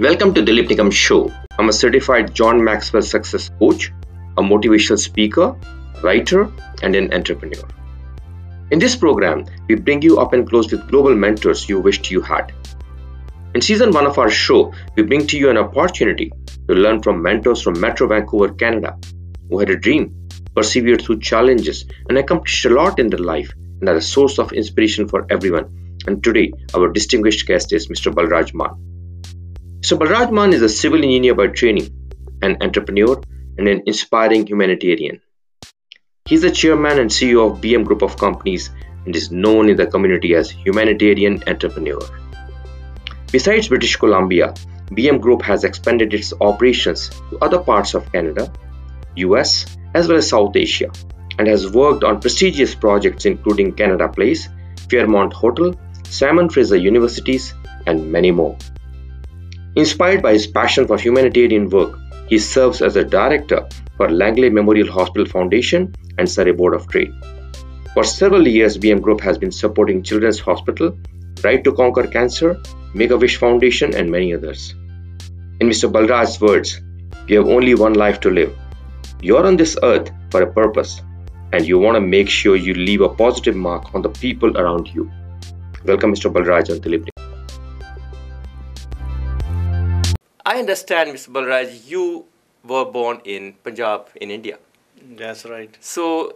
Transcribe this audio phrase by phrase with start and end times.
[0.00, 1.28] Welcome to Dileepp Niggamm Show.
[1.58, 3.90] I'm a certified John Maxwell success coach,
[4.36, 5.56] a motivational speaker,
[6.04, 6.52] writer,
[6.84, 7.64] and an entrepreneur.
[8.70, 12.20] In this program, we bring you up and close with global mentors you wished you
[12.20, 12.52] had.
[13.56, 16.30] In season one of our show, we bring to you an opportunity
[16.68, 18.96] to learn from mentors from Metro Vancouver, Canada,
[19.50, 23.88] who had a dream, persevered through challenges, and accomplished a lot in their life and
[23.88, 25.98] are a source of inspiration for everyone.
[26.06, 28.14] And today, our distinguished guest is Mr.
[28.14, 28.97] Balraj Mann.
[29.88, 29.98] Mr.
[29.98, 31.88] Balraj is a civil engineer by training,
[32.42, 33.22] an entrepreneur,
[33.56, 35.22] and an inspiring humanitarian.
[36.26, 38.68] He is the chairman and CEO of BM Group of Companies
[39.06, 42.00] and is known in the community as humanitarian entrepreneur.
[43.32, 44.52] Besides British Columbia,
[44.90, 48.52] BM Group has expanded its operations to other parts of Canada,
[49.16, 50.90] US, as well as South Asia,
[51.38, 54.50] and has worked on prestigious projects including Canada Place,
[54.90, 57.54] Fairmont Hotel, Simon Fraser Universities,
[57.86, 58.58] and many more.
[59.76, 64.90] Inspired by his passion for humanitarian work, he serves as a director for Langley Memorial
[64.90, 67.12] Hospital Foundation and Surrey Board of Trade.
[67.94, 70.96] For several years, BM Group has been supporting Children's Hospital,
[71.42, 72.60] Ride to Conquer Cancer,
[72.94, 74.74] Make a Wish Foundation, and many others.
[75.60, 75.90] In Mr.
[75.90, 76.80] Balraj's words,
[77.26, 78.56] you have only one life to live.
[79.20, 81.02] You're on this earth for a purpose,
[81.52, 84.88] and you want to make sure you leave a positive mark on the people around
[84.88, 85.10] you.
[85.84, 86.32] Welcome, Mr.
[86.32, 87.17] Balraj and Dileepp.
[90.58, 91.28] I understand, Mr.
[91.28, 92.24] Balraj, you
[92.64, 94.58] were born in Punjab in India.
[95.16, 95.76] That's right.
[95.80, 96.34] So,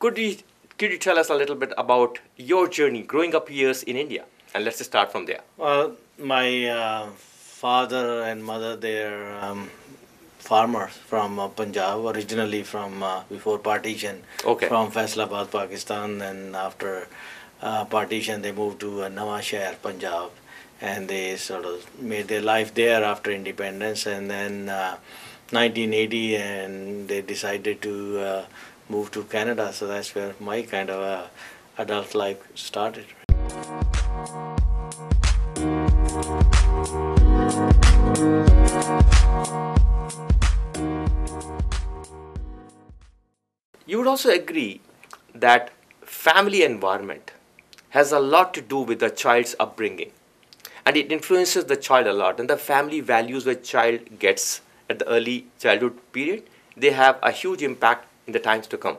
[0.00, 0.38] could you
[0.76, 4.24] could you tell us a little bit about your journey growing up years in India?
[4.54, 5.42] And let's just start from there.
[5.56, 9.70] Well, my uh, father and mother, they're um,
[10.40, 14.66] farmers from uh, Punjab, originally from uh, before partition, Okay.
[14.66, 17.06] from Faisalabad, Pakistan, and after
[17.62, 20.30] uh, partition, they moved to uh, Nawashahar, Punjab,
[20.80, 24.96] and they sort of made their life there after independence, and then uh,
[25.50, 28.44] 1980, and they decided to uh,
[28.88, 29.72] move to Canada.
[29.72, 31.26] So that's where my kind of uh,
[31.78, 33.06] adult life started.
[43.86, 44.80] You would also agree
[45.34, 47.32] that family environment
[47.90, 50.12] has a lot to do with the child's upbringing
[50.86, 54.98] and it influences the child a lot and the family values the child gets at
[54.98, 56.42] the early childhood period
[56.76, 58.98] they have a huge impact in the times to come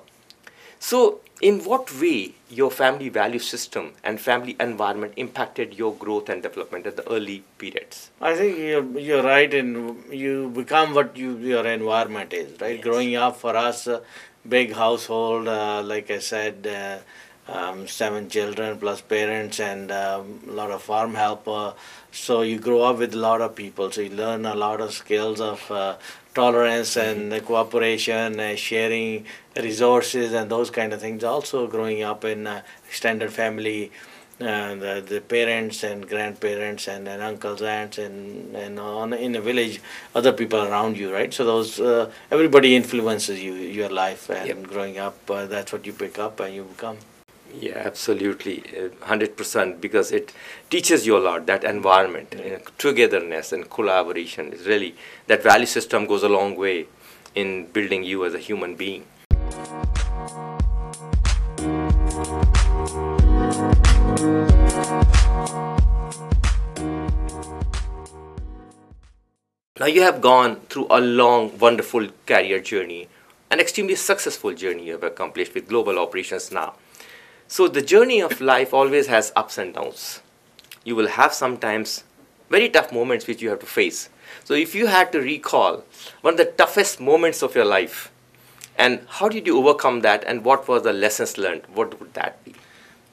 [0.79, 6.43] so in what way your family value system and family environment impacted your growth and
[6.43, 11.37] development at the early periods I think you're, you're right, and you become what you,
[11.37, 12.75] your environment is, right?
[12.75, 12.83] Yes.
[12.83, 14.01] Growing up for us, uh,
[14.47, 16.99] big household, uh, like I said, uh,
[17.47, 21.47] um, seven children plus parents and um, a lot of farm help.
[21.47, 21.73] Uh,
[22.11, 24.93] so you grow up with a lot of people, so you learn a lot of
[24.93, 25.95] skills of uh,
[26.33, 29.25] tolerance and uh, cooperation, uh, sharing
[29.55, 31.23] resources, and those kind of things.
[31.23, 33.91] Also, growing up in a extended family
[34.41, 39.41] uh, the, the parents and grandparents and, and uncles aunts and and on in the
[39.41, 39.79] village
[40.15, 44.63] other people around you right so those uh, everybody influences you your life and Yep.
[44.63, 46.97] growing up uh, that's what you pick up and you become
[47.59, 49.81] Yeah, absolutely, uh, hundred percent.
[49.81, 50.33] Because it
[50.69, 51.45] teaches you a lot.
[51.45, 54.95] That environment, you know, togetherness, and collaboration is really
[55.27, 56.87] that value system goes a long way
[57.35, 59.05] in building you as a human being.
[69.79, 73.07] Now you have gone through a long, wonderful career journey,
[73.49, 76.75] an extremely successful journey you have accomplished with global operations now.
[77.51, 80.21] So the journey of life always has ups and downs.
[80.85, 82.05] You will have sometimes
[82.49, 84.07] very tough moments which you have to face.
[84.45, 85.83] So if you had to recall
[86.21, 88.09] one of the toughest moments of your life,
[88.77, 91.63] and how did you overcome that, and what were the lessons learned?
[91.73, 92.55] What would that be?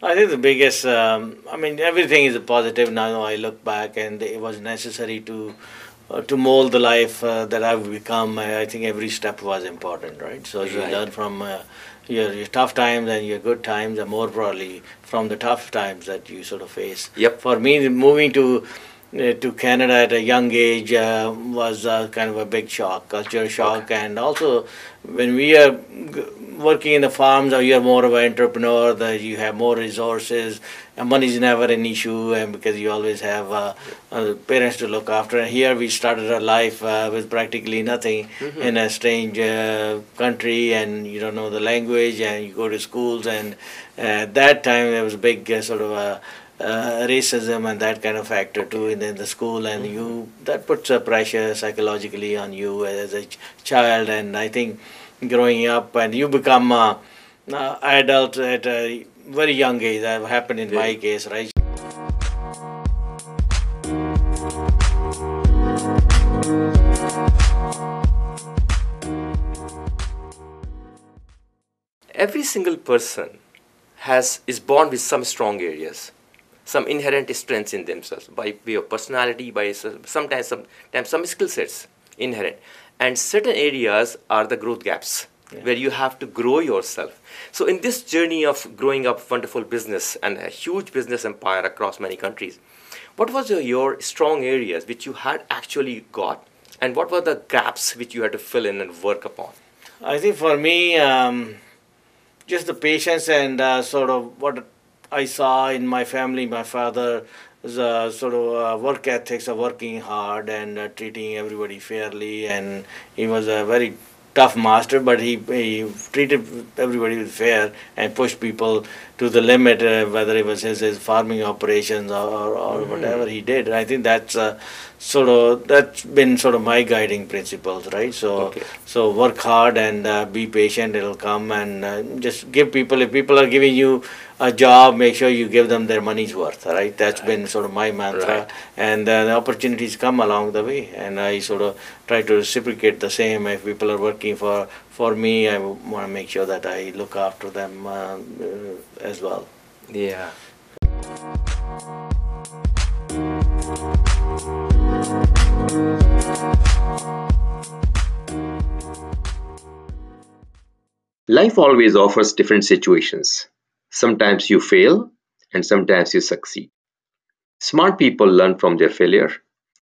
[0.05, 3.23] I think the biggest, um, I mean, everything is a positive now.
[3.23, 5.53] I look back and it was necessary to
[6.11, 8.39] uh, to mold the life uh, that I've become.
[8.39, 10.47] I, I think every step was important, right?
[10.47, 11.59] So you learn from uh,
[12.09, 16.07] your, your tough times and your good times, and more probably from the tough times
[16.07, 17.11] that you sort of face.
[17.17, 17.41] Yep.
[17.41, 18.67] For me, moving to
[19.13, 23.49] to Canada at a young age uh, was uh, kind of a big shock, culture
[23.49, 24.67] shock, and also
[25.03, 26.25] when we are g-
[26.59, 30.61] working in the farms, or you're more of an entrepreneur, that you have more resources,
[30.97, 33.73] and money is never an issue, and because you always have uh,
[34.13, 35.39] uh, parents to look after.
[35.39, 38.29] And here we started our life uh, with practically nothing
[38.61, 42.79] in a strange uh, country, and you don't know the language, and you go to
[42.79, 43.55] schools, and
[43.97, 46.21] uh, at that time there was a big uh, sort of a
[46.61, 49.95] uh, racism and that kind of factor too in, in the school, and Mm-hmm.
[49.95, 54.09] you that puts a pressure psychologically on you as a ch- child.
[54.09, 54.81] And I think
[55.27, 56.99] growing up and you become a,
[57.53, 60.03] uh adult at a very young age.
[60.03, 61.51] That happened in my case, right?
[72.15, 73.39] every single person
[74.09, 76.11] has is born with some strong areas
[76.69, 81.89] some inherent strengths in themselves by way of personality by sometimes sometimes some skill sets
[82.19, 82.59] inherent.
[83.01, 85.29] And certain areas are the growth gaps
[85.63, 87.21] where you have to grow yourself.
[87.53, 92.01] So in this journey of growing up wonderful business and a huge business empire across
[92.01, 92.59] many countries
[93.19, 96.47] what was your, your strong areas which you had actually got
[96.81, 99.51] and what were the gaps which you had to fill in and work upon?
[100.01, 101.57] I think for me, um,
[102.47, 104.65] just the patience and uh, sort of what
[105.11, 107.25] I saw in my family, my father
[107.63, 112.47] was uh, sort of uh, work ethics of working hard and uh, treating everybody fairly,
[112.47, 112.85] and
[113.17, 113.95] he was a very
[114.35, 118.85] tough master, but he, he treated everybody with fair and pushed people
[119.19, 123.27] to the limit, uh, whether it was his, his farming operations or, or, or whatever
[123.27, 123.69] he did.
[123.69, 124.59] I think that's uh,
[124.99, 128.15] sort of that's been sort of my guiding principles, right?
[128.15, 128.63] So Okay.
[128.85, 130.95] so work hard and uh, be patient.
[130.97, 133.03] It'll come and uh, just give people.
[133.03, 134.03] If people are giving you
[134.41, 136.65] a job, make sure you give them their money's worth.
[136.67, 136.97] Right?
[136.97, 138.39] That's been sort of my mantra.
[138.41, 138.51] Right.
[138.77, 143.01] And uh, the opportunities come along the way, and I sort of try to reciprocate
[143.01, 143.47] the same.
[143.49, 147.15] If people are working for for me, I want to make sure that I look
[147.15, 148.17] after them uh,
[149.09, 149.47] as well.
[149.89, 150.31] yeah
[161.31, 163.49] Life always offers different situations.
[163.91, 165.11] Sometimes you fail
[165.53, 166.71] and sometimes you succeed.
[167.61, 169.31] Smart people learn from their failure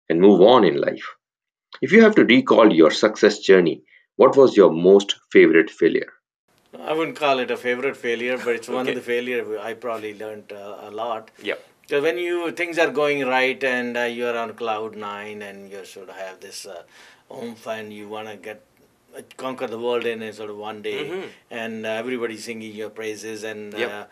[0.08, 1.16] and move on in life.
[1.80, 3.82] If you have to recall your success journey,
[4.14, 6.12] what was your most favorite failure?
[6.80, 8.90] I wouldn't call it a favorite failure, but it's one Okay.
[8.90, 11.30] of the failure I probably learned uh, a lot.
[11.42, 15.70] yep So when you things are going right and uh, you're on cloud nine and
[15.70, 16.82] you sort of have this uh,
[17.30, 18.62] oomph and you want to get
[19.16, 21.28] uh, conquer the world in a sort of one day Mhm.
[21.50, 23.90] and uh, everybody's singing your praises and Yep.
[23.90, 24.04] uh,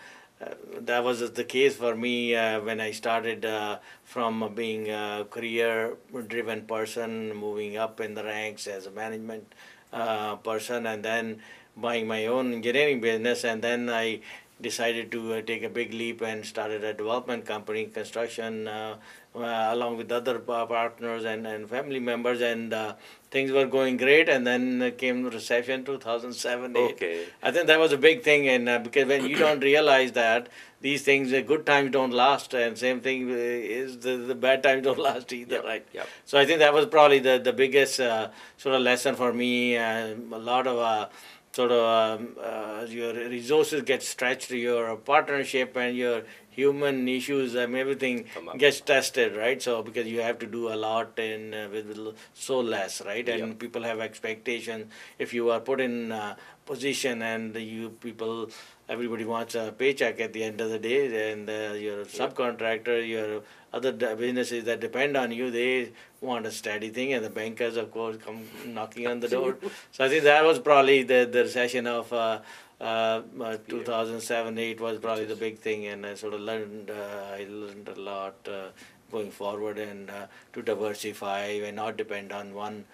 [0.44, 0.54] uh,
[0.90, 5.96] that was the case for me uh, when I started uh, from being a career
[6.34, 9.54] driven person moving up in the ranks as a management
[9.92, 11.40] uh, person and then
[11.81, 14.21] buying my own engineering business and then I
[14.61, 18.97] decided to uh, take a big leap and started a development company, construction, uh,
[19.35, 22.94] uh, along with other partners and, and family members, and uh,
[23.31, 24.29] things were going great.
[24.29, 26.81] And then came the recession, 2007 8.
[26.93, 27.25] Okay.
[27.43, 30.49] I think that was a big thing, and uh, because when you don't realize that
[30.81, 34.82] these things, uh, good times don't last, and same thing is the, the bad times
[34.85, 35.87] don't last either, Yep, right?
[35.93, 36.09] yep.
[36.27, 38.29] So I think that was probably the the biggest uh,
[38.59, 39.77] sort of lesson for me.
[39.77, 41.09] A lot of uh,
[41.52, 41.81] sort of
[42.20, 48.25] um, uh, your resources get stretched, your partnership and your human issues, and everything
[48.58, 49.61] gets tested, right?
[49.62, 53.29] So because you have to do a lot in uh, with, with so less, right?
[53.29, 53.58] And Yep.
[53.58, 54.91] people have expectation.
[55.19, 56.37] If you are put in uh,
[56.67, 58.50] position and you people,
[58.88, 63.43] everybody wants a paycheck at the end of the day, and uh, your subcontractor, your
[63.72, 67.91] other businesses that depend on you, they want a steady thing, and the bankers, of
[67.91, 69.56] course, come knocking on the door.
[69.93, 72.12] So I think that was probably the the recession of.
[72.12, 72.41] Uh,
[72.81, 77.34] uh, uh, 2007 8 was probably the big thing and i sort of learned uh,
[77.34, 78.69] i learned a lot uh,
[79.12, 82.86] going forward and uh, to diversify and not depend on one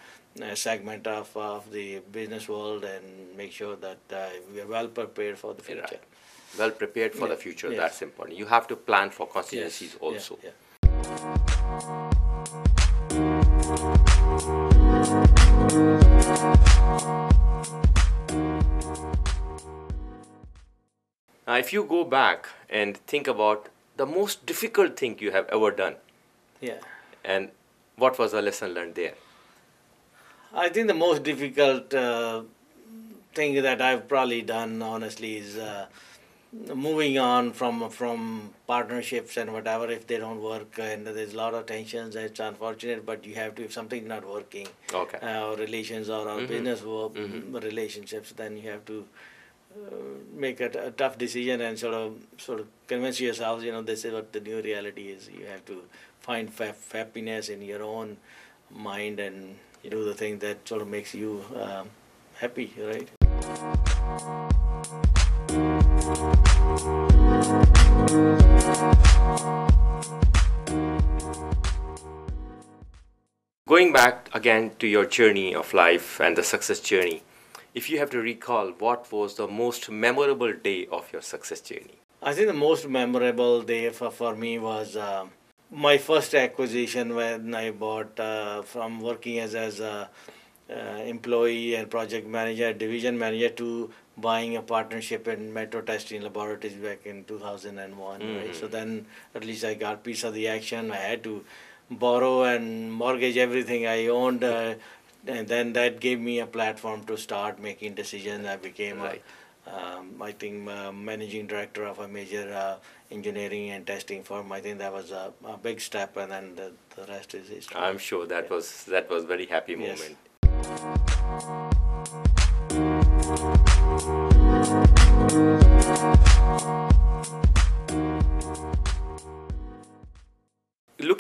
[0.55, 5.39] segment of, of the business world and make sure that uh, we are well prepared
[5.39, 6.01] for the future
[6.59, 7.79] well prepared for the future yes.
[7.79, 10.51] that's important you have to plan for Yes, contingencies yeah, also yeah.
[21.47, 25.71] Now if you go back and think about the most difficult thing you have ever
[25.71, 25.97] done
[26.61, 26.79] yeah.
[27.25, 27.51] and
[27.97, 29.15] what was the lesson learned there?
[30.55, 32.43] I think the most difficult uh,
[33.35, 35.87] thing that I've probably done, honestly, is uh,
[36.75, 41.55] moving on from from partnerships and whatever if they don't work, and there's a lot
[41.55, 42.17] of tensions.
[42.17, 46.29] It's unfortunate, but you have to if something's not working, okay uh, or relations or,
[46.29, 46.49] or Mhm.
[46.49, 47.63] business work, Mhm.
[47.63, 48.99] relationships, then you have to
[49.77, 49.95] uh,
[50.45, 53.83] make a, t- a tough decision and sort of sort of convince yourself, you know,
[53.83, 55.29] this is what the new reality is.
[55.39, 55.83] You have to
[56.21, 58.17] find fa- happiness in your own
[58.71, 59.57] mind and
[59.97, 61.91] do the thing that sort of makes you um,
[62.41, 63.09] happy, right?
[66.07, 66.23] Going
[73.93, 77.25] back again to your journey of life and the success journey,
[77.75, 81.99] if you have to recall what was the most memorable day of your success journey?
[82.23, 85.27] I think the most memorable day for, for me was uh,
[85.73, 90.09] my first acquisition when I bought uh, from working as, as a
[90.71, 96.77] uh, employee and project manager, division manager to buying a partnership in Metro Testing Laboratories
[96.77, 98.21] back in 2001.
[98.21, 98.37] Mm-hmm.
[98.37, 98.57] Right?
[98.57, 100.91] So then at least I got piece of the action.
[100.91, 101.45] I had to
[101.91, 104.43] borrow and mortgage everything I owned.
[104.43, 104.75] Uh,
[105.27, 108.47] and then that gave me a platform to start making decisions.
[108.47, 109.23] I became, right.
[109.67, 112.77] a, um, I think, uh, managing director of a major uh,
[113.11, 114.53] engineering and testing firm.
[114.53, 117.77] I think that was a, a big step, and then the, the rest is history.
[117.77, 118.55] I'm sure that yeah.
[118.55, 120.17] was that was very happy moment.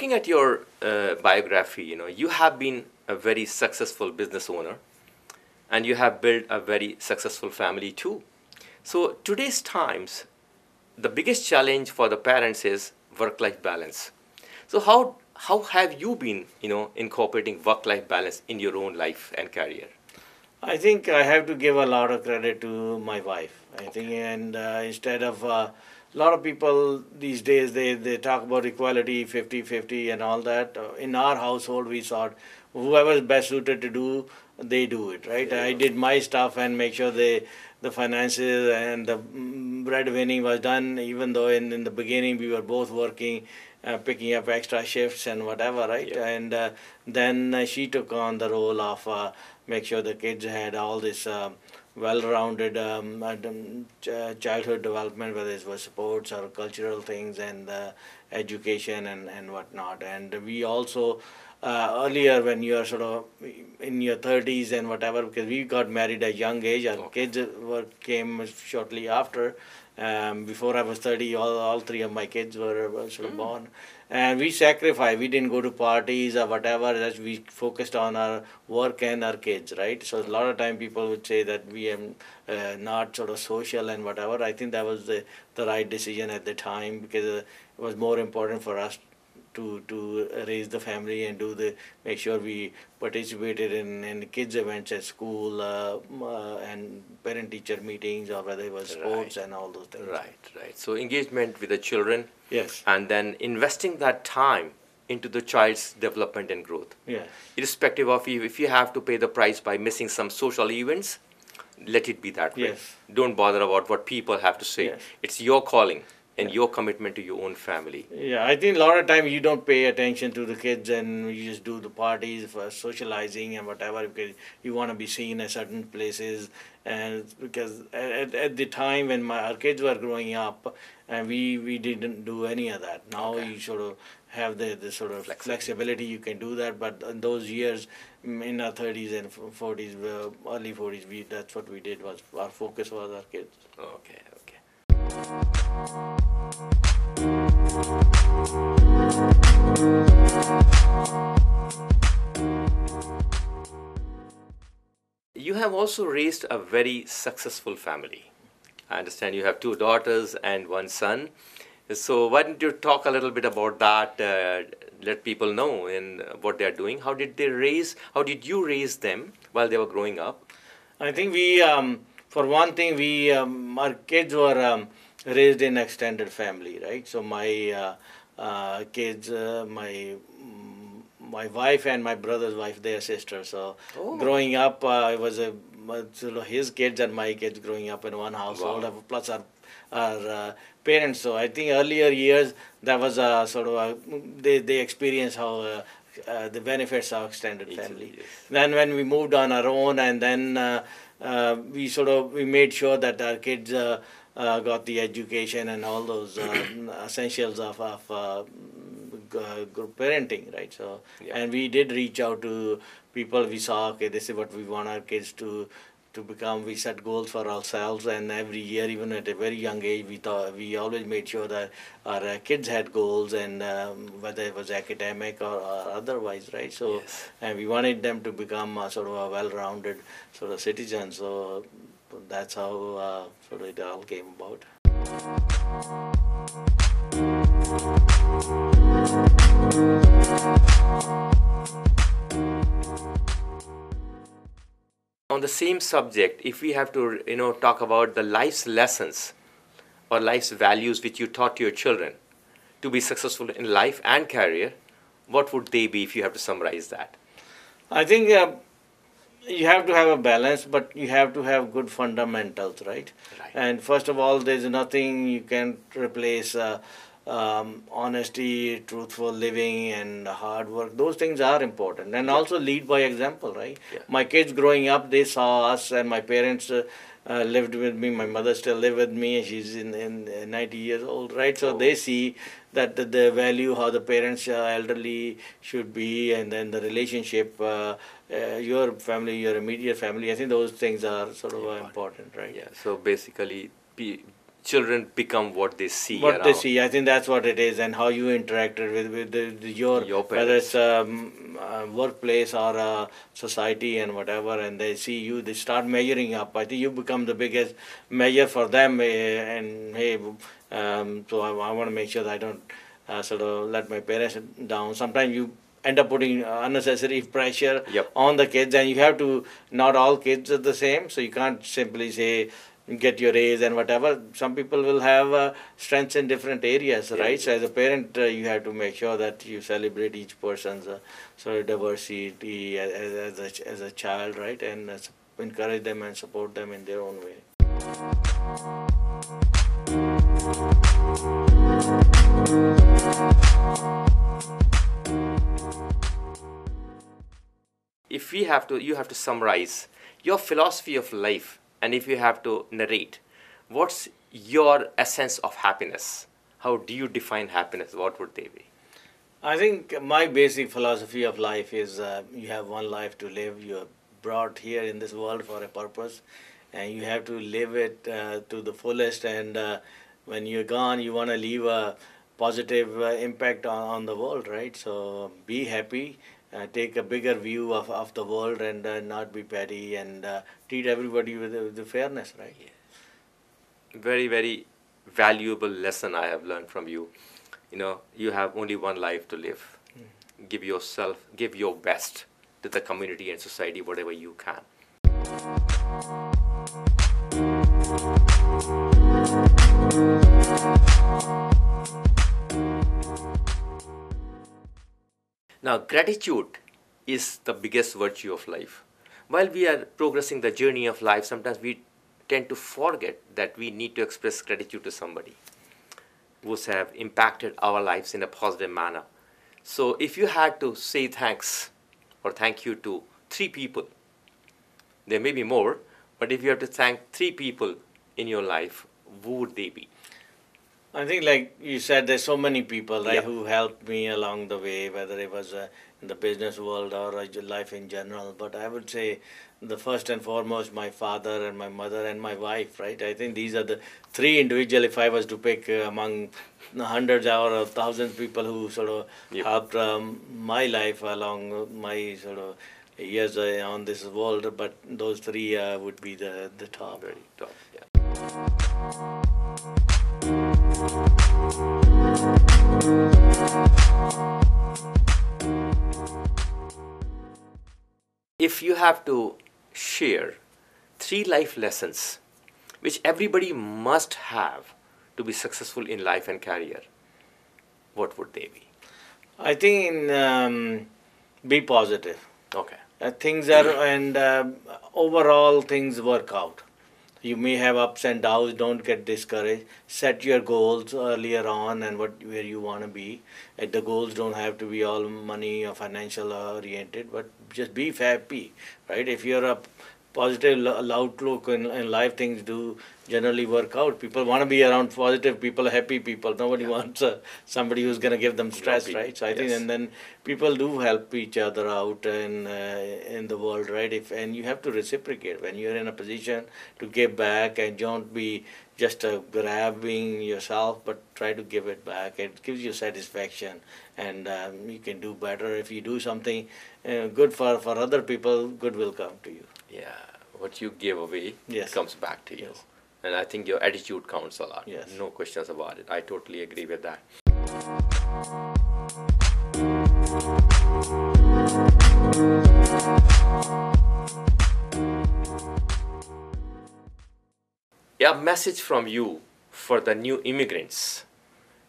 [0.07, 4.77] Looking at your uh, biography, you know, you have been a very successful business owner
[5.69, 8.23] and you have built a very successful family too.
[8.85, 10.27] So today's times,
[10.97, 14.13] the biggest challenge for the parents is work-life balance.
[14.69, 19.33] So how how have you been, you know, incorporating work-life balance in your own life
[19.37, 19.89] and career?
[20.63, 23.61] I think I have to give a lot of credit to my wife.
[23.77, 23.91] I okay.
[23.91, 25.71] think, and uh, instead of uh,
[26.17, 30.41] a lot of people these days, they, they talk about equality, 50 50, and all
[30.41, 30.77] that.
[30.77, 32.33] Uh, in our household, we thought
[32.73, 34.27] whoever is best suited to do,
[34.59, 35.51] they do it, right?
[35.53, 35.63] Yeah.
[35.63, 37.47] I did my stuff and make sure they
[37.83, 42.49] the finances and the mm, breadwinning was done, even though in, in the beginning we
[42.49, 43.47] were both working
[43.85, 46.09] uh, picking up extra shifts and whatever, right?
[46.09, 46.27] Yeah.
[46.27, 46.71] And uh,
[47.07, 49.33] then uh, she took on the role of uh,
[49.67, 51.57] make sure the kids had all this um,
[51.97, 53.87] well-rounded um, um
[54.39, 57.93] childhood development, whether it was sports or cultural things and uh,
[58.33, 60.03] education and, and whatnot.
[60.03, 61.21] And we also
[61.63, 63.25] uh, earlier when you are sort of
[63.81, 67.27] in your 30s and whatever because we got married at young age our okay.
[67.27, 69.57] kids were came shortly after
[69.99, 73.35] um, before I was 30, all, all three of my kids were, were sort of
[73.35, 73.39] mm.
[73.39, 73.69] born.
[74.09, 75.19] And we sacrificed.
[75.19, 76.93] We didn't go to parties or whatever.
[76.95, 80.03] Just we focused on our work and our kids, right?
[80.03, 81.99] So a lot of time people would say that we are
[82.49, 84.43] uh, not sort of social and whatever.
[84.43, 85.25] I think that was the,
[85.57, 87.43] the right decision at the time because uh,
[87.79, 88.99] it was more important for us
[89.57, 94.55] to to raise the family and do the make sure we participated in, in kids
[94.55, 99.45] events at school uh, uh, and parent teacher meetings or whether it was sports right.
[99.45, 100.09] and all those things.
[100.09, 100.79] Right right.
[100.79, 102.27] So engagement with the children.
[102.51, 102.83] Yes.
[102.87, 104.71] And then investing that time
[105.09, 106.95] into the child's development and growth.
[107.07, 107.25] Yeah
[107.57, 111.19] irrespective of if, if you have to pay the price by missing some social events
[111.87, 112.69] let it be that way.
[112.69, 112.97] Yes.
[113.13, 114.87] don't bother about what people have to say.
[114.87, 115.01] Yes.
[115.23, 116.03] it's your calling
[116.39, 118.07] and your commitment to your own family.
[118.15, 121.35] Yeah, I think a lot of times you don't pay attention to the kids and
[121.35, 125.41] you just do the parties for socializing and whatever because you want to be seen
[125.41, 126.51] at certain places.
[126.85, 130.77] And because at, at the time when my, our kids were growing up,
[131.09, 133.03] and we, we didn't do any of that.
[133.13, 133.53] Now okay.
[133.53, 133.97] you sort of
[134.29, 135.65] have the, the sort of flexibility.
[135.65, 136.79] flexibility, you can do that.
[136.79, 137.87] But in those years,
[138.27, 142.51] mm, in our 30s and 40s, early 40s, we that's what we did was our
[142.51, 143.57] focus was our kids.
[143.79, 144.19] Okay,
[155.47, 158.31] you have also raised a very successful family.
[158.91, 161.29] I understand you have two daughters and one son.
[161.93, 164.21] So why don't you talk a little bit about that?
[164.21, 164.65] Uh,
[165.03, 167.01] let people know in what they are doing.
[167.01, 167.95] How did they raise?
[168.15, 170.53] How did you raise them while they were growing up?
[170.99, 174.89] I think we, um, for one thing, we um, our kids were um,
[175.27, 177.07] raised in extended family, right?
[177.07, 177.95] So my uh,
[178.41, 183.51] uh, kids, uh, my mm, my wife and my brother's wife, they are sisters.
[183.51, 184.17] So oh.
[184.17, 185.53] growing up, uh, it was a
[186.45, 189.05] his kids and my kids growing up in one household, wow.
[189.09, 189.43] plus our
[189.93, 190.53] our uh,
[190.85, 191.21] parents.
[191.21, 193.97] So I think earlier years that was a sort of a,
[194.41, 195.61] they they experienced how.
[195.61, 195.83] Uh,
[196.27, 198.15] uh, the benefits of extended family.
[198.17, 198.27] Yes.
[198.49, 200.83] Then when we moved on our own, and then uh,
[201.21, 203.71] uh, we sort of we made sure that our kids
[204.37, 206.67] uh, got the education and all those uh,
[207.05, 208.45] essentials of, of uh,
[209.73, 210.73] group parenting, right?
[210.73, 211.39] So, yeah.
[211.39, 212.81] and we did reach out to
[213.13, 213.47] people.
[213.47, 215.69] We saw, okay, this is what we want our kids to
[216.17, 216.65] to become.
[216.65, 220.17] We set goals for ourselves, and every year, even at a very young age, we
[220.17, 221.71] thought we always made sure that
[222.07, 226.73] our uh, kids had goals, and um, whether it was academic or, or otherwise, right?
[226.73, 227.29] So, yes.
[227.43, 230.01] and we wanted them to become sort of a well-rounded
[230.33, 231.13] sort of citizen.
[231.13, 231.67] So
[232.29, 234.65] that's how uh, sort of it all came about.
[245.29, 249.33] on the same subject if we have to you know talk about the life's lessons
[250.11, 252.15] or life's values which you taught your children
[252.81, 254.73] to be successful in life and career
[255.27, 257.17] what would they be if you have to summarize that
[257.91, 258.53] I think uh,
[259.49, 263.13] you have to have a balance, but you have to have good fundamentals, right?
[263.41, 263.51] Right.
[263.55, 266.81] And first of all, there's nothing you can replace uh,
[267.27, 270.97] um, honesty, truthful living, and hard work.
[270.97, 273.79] Those things are important, and also lead by example, right?
[273.93, 274.01] Yeah.
[274.09, 276.71] My kids growing up, they saw us, and my parents.
[276.71, 276.85] Uh,
[277.29, 278.11] uh, lived with me.
[278.11, 279.43] My mother still live with me.
[279.43, 281.57] She's in, in uh, 90 years old, right?
[281.59, 281.79] So Oh.
[281.79, 282.37] they see
[282.73, 287.61] that the, the value how the parents uh, elderly should be, and then the relationship,
[287.61, 287.97] uh,
[288.33, 290.31] uh, your family, your immediate family.
[290.31, 292.55] I think those things are sort of uh, important, right?
[292.55, 293.71] yeah so basically
[294.71, 297.95] children become what they see What they see, I think that's what it is, and
[297.95, 302.73] how you interacted with with the, the, your, Your whether it's um, uh, workplace or
[302.87, 306.57] uh, society and whatever, and they see you, they start measuring up.
[306.57, 307.75] I think you become the biggest
[308.11, 310.19] measure for them, uh, and hey,
[310.73, 312.61] um, so I, I want to make sure that I don't
[313.09, 314.39] uh, sort of let my parents
[314.75, 314.95] down.
[314.95, 315.51] Sometimes you
[315.85, 318.11] end up putting unnecessary pressure Yep.
[318.17, 319.45] on the kids, and you have to.
[319.71, 322.51] Not all kids are the same, so you can't simply say
[322.95, 324.23] get your A's and whatever.
[324.35, 327.41] Some people will have uh, strengths in different areas, right?
[327.41, 330.87] So as a parent, uh, you have to make sure that you celebrate each person's
[330.87, 331.01] uh,
[331.37, 334.63] sort of diversity as, as, a, as a child, right?
[334.63, 334.99] And uh,
[335.39, 337.37] encourage them and support them in their own way.
[348.09, 349.89] if we have to you have to summarize
[350.23, 353.19] your philosophy of life and if you have to narrate
[353.69, 356.27] what's your essence of happiness
[356.59, 358.67] how do you define happiness what would they be
[359.43, 363.63] I think my basic philosophy of life is uh, you have one life to live.
[363.63, 363.87] You're
[364.21, 366.23] brought here in this world for a purpose,
[366.73, 369.25] and you have to live it uh, to the fullest.
[369.25, 369.79] And uh,
[370.25, 371.97] when you're gone, you want to leave a
[372.39, 374.77] positive uh, impact on, on the world, right?
[374.77, 376.19] So be happy,
[376.53, 380.25] uh, take a bigger view of, of the world, and uh, not be petty, and
[380.25, 382.55] uh, treat everybody with, with the fairness, right?
[383.97, 384.67] very very
[385.15, 387.09] valuable lesson i have learned from you.
[387.71, 389.79] You know you have only one life to live.
[390.49, 392.27] Give yourself give your best
[392.63, 394.61] to the community and society whatever you can
[405.67, 406.59] Now, gratitude
[407.09, 408.85] is the biggest virtue of life.
[409.27, 411.81] While we are progressing the journey of life, sometimes we
[412.29, 415.35] tend to forget that we need to express gratitude to somebody
[416.45, 419.03] who have impacted our lives in a positive manner.
[419.65, 421.71] So, if you had to say thanks
[422.23, 423.89] or thank you to three people,
[425.05, 425.79] there may be more,
[426.21, 427.75] but if you have to thank three people
[428.17, 428.87] in your life,
[429.25, 429.89] who would they be?
[430.97, 433.21] I think, like you said, there's so many people right, Yeah.
[433.31, 435.67] who helped me along the way, whether it was uh,
[436.01, 438.35] in the business world or uh, life in general.
[438.37, 439.19] But I would say
[439.61, 443.01] the first and foremost, my father and my mother and my wife, right?
[443.03, 443.79] I think these are the
[444.15, 444.85] three individual.
[444.85, 446.31] If I was to pick uh, among
[446.79, 449.45] hundreds or thousands of people who sort of Yep.
[449.45, 450.21] helped um,
[450.55, 452.57] my life along my sort of
[452.97, 457.03] years uh, on this world, but those three uh, would be the the top.
[457.03, 457.53] Very top.
[457.75, 457.83] Yeah.
[468.39, 469.35] If you have to
[469.73, 470.35] share
[471.01, 472.21] three life lessons
[472.81, 474.75] which everybody must have
[475.17, 476.83] to be successful in life and career,
[477.95, 478.69] what would they be?
[479.41, 480.87] I think in, um,
[481.45, 482.25] be positive.
[482.55, 482.77] Okay.
[483.01, 484.45] Uh, things are and uh,
[484.95, 486.63] overall things work out
[487.27, 489.65] you may have ups and downs don't get discouraged.
[489.87, 493.23] Set your goals earlier on and what where you want to be.
[493.59, 497.91] And the goals don't have to be all money or financial oriented but just be
[497.93, 498.53] happy
[498.89, 499.09] right?
[499.09, 499.59] If you're a
[500.19, 502.77] positive outlook in, in life things do
[503.09, 503.99] generally work out.
[504.01, 506.35] People want to be around positive people happy people.
[506.35, 509.17] Nobody wants uh, somebody who's going to give them stress right?
[509.17, 509.89] So i think and then
[510.25, 513.93] people do help each other out in uh, in the world right?
[513.93, 515.43] If and you have to reciprocate.
[515.43, 516.47] When you're in a position
[516.81, 518.45] to give back and don't be
[518.77, 523.61] just uh, grabbing yourself but try to give it back it gives you satisfaction
[523.97, 525.55] and um, you can do better.
[525.57, 526.49] If you do something
[526.85, 529.93] uh, good for for other people good will come to you yeah
[530.39, 531.73] what you give away yes.
[531.73, 532.65] comes back to you yes.
[533.05, 534.89] and i think your attitude counts a lot yes.
[534.99, 537.01] no questions about it i totally agree with that
[547.99, 551.05] yeah message from you for the new immigrants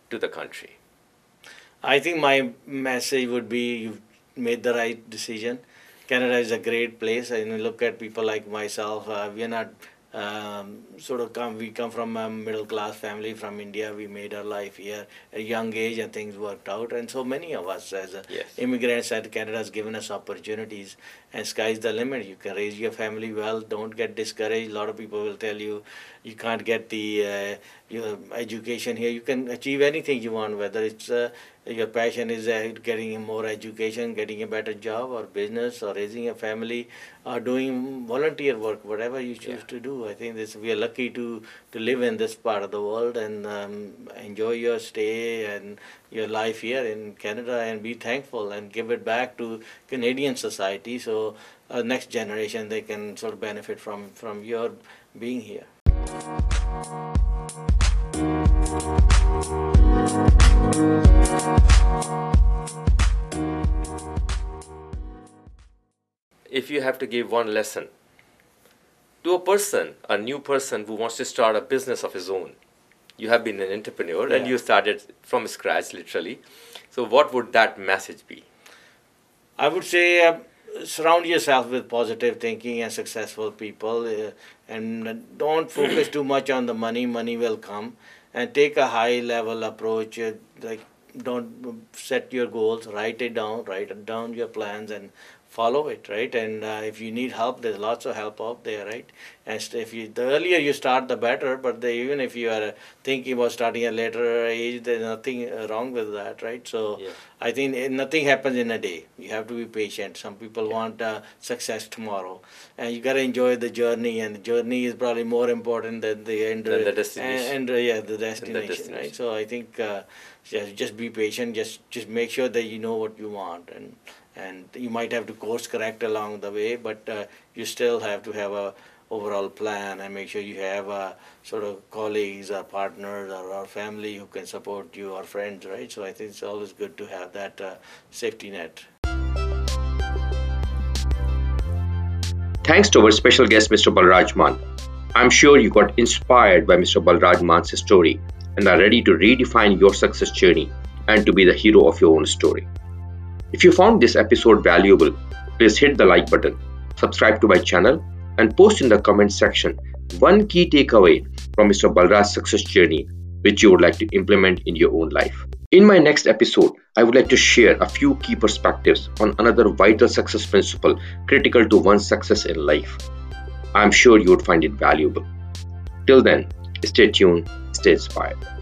[0.10, 0.78] to the country
[1.84, 4.02] i think my message would be you've
[4.38, 5.60] made the right decision
[6.08, 9.10] Canada is a great place, and look at people like myself.
[9.10, 9.74] Uh, we are not
[10.14, 13.94] um, sort of come we come from a middle class family from India.
[13.94, 16.94] We made our life here at a young age, and things worked out.
[16.94, 18.46] And so many of us as yes.
[18.58, 20.96] immigrants at Canada has given us opportunities,
[21.34, 22.26] and sky's the limit.
[22.26, 23.60] You can raise your family well.
[23.60, 24.72] Don't get discouraged.
[24.72, 25.84] A lot of people will tell you
[26.24, 27.56] you can't get the uh,
[27.90, 29.10] your education here.
[29.10, 31.32] You can achieve anything you want, whether it's uh,
[31.68, 32.46] your passion is
[32.84, 36.88] getting more education, getting a better job or business or raising a family
[37.26, 39.68] or doing volunteer work, whatever you choose yeah.
[39.68, 40.08] to do.
[40.08, 43.18] I think this we are lucky to, to live in this part of the world
[43.18, 45.78] and um, enjoy your stay and
[46.10, 50.98] your life here in Canada and be thankful and give it back to Canadian society
[50.98, 51.36] so
[51.70, 54.72] uh, next generation they can sort of benefit from, from your
[55.20, 55.66] being here.
[58.68, 58.74] If
[66.70, 67.88] you have to give one lesson
[69.24, 72.56] to a person, a new person who wants to start a business of his own,
[73.16, 74.36] you have been an entrepreneur yeah.
[74.36, 76.42] and you started from scratch literally.
[76.90, 78.44] So, what would that message be?
[79.58, 80.40] I would say uh,
[80.84, 84.32] surround yourself with positive thinking and successful people uh,
[84.68, 87.96] and don't focus too much on the money money will come
[88.38, 90.82] and take a high level approach uh, like
[91.24, 95.12] don't set your goals write it down write down your plans and
[95.50, 96.34] follow it, right?
[96.36, 99.10] And uh, if you need help, there's lots of help out there, right?
[99.46, 101.58] And if you the earlier you start, the better.
[101.58, 105.68] But the, even if you are thinking about starting at later age, there's nothing uh,
[105.70, 106.68] wrong with that, right?
[106.68, 107.10] So yeah.
[107.40, 109.06] I think eh, nothing happens in a day.
[109.18, 110.18] You have to be patient.
[110.18, 110.74] Some people yeah.
[110.74, 112.42] want uh, success tomorrow,
[112.78, 114.20] and you gotta enjoy the journey.
[114.20, 116.66] And the journey is probably more important than the end.
[116.66, 117.56] Than the destination.
[117.56, 119.16] And, and yeah, the destination, the destination, right?
[119.16, 120.04] So I think uh,
[120.50, 121.56] just just be patient.
[121.56, 123.96] Just just make sure that you know what you want and
[124.36, 128.24] and you might have to course correct along the way, but uh, you still have
[128.24, 128.74] to have a
[129.10, 133.66] overall plan and make sure you have uh, sort of colleagues or partners or, or
[133.66, 135.92] family who can support you or friends, right?
[135.92, 137.76] So I think it's always good to have that uh,
[138.12, 138.84] safety net.
[142.66, 143.94] Thanks to our special guest, Mr.
[143.94, 144.60] Balraj Mann.
[145.16, 147.02] I'm sure you got inspired by Mr.
[147.02, 148.20] Balraj Mann's story
[148.58, 150.72] and are ready to redefine your success journey
[151.08, 152.68] and to be the hero of your own story.
[153.54, 155.16] If you found this episode valuable,
[155.58, 156.60] please hit the like button,
[156.96, 158.04] subscribe to my channel,
[158.38, 159.80] and post in the comment section
[160.20, 161.94] one key takeaway from Mr.
[161.94, 163.08] Balraj's success journey
[163.42, 165.46] which you would like to implement in your own life.
[165.72, 169.70] In my next episode, I would like to share a few key perspectives on another
[169.70, 172.98] vital success principle critical to one's success in life.
[173.76, 175.26] I am sure you would find it valuable.
[176.08, 176.48] Till then,
[176.86, 178.57] stay tuned, stay inspired.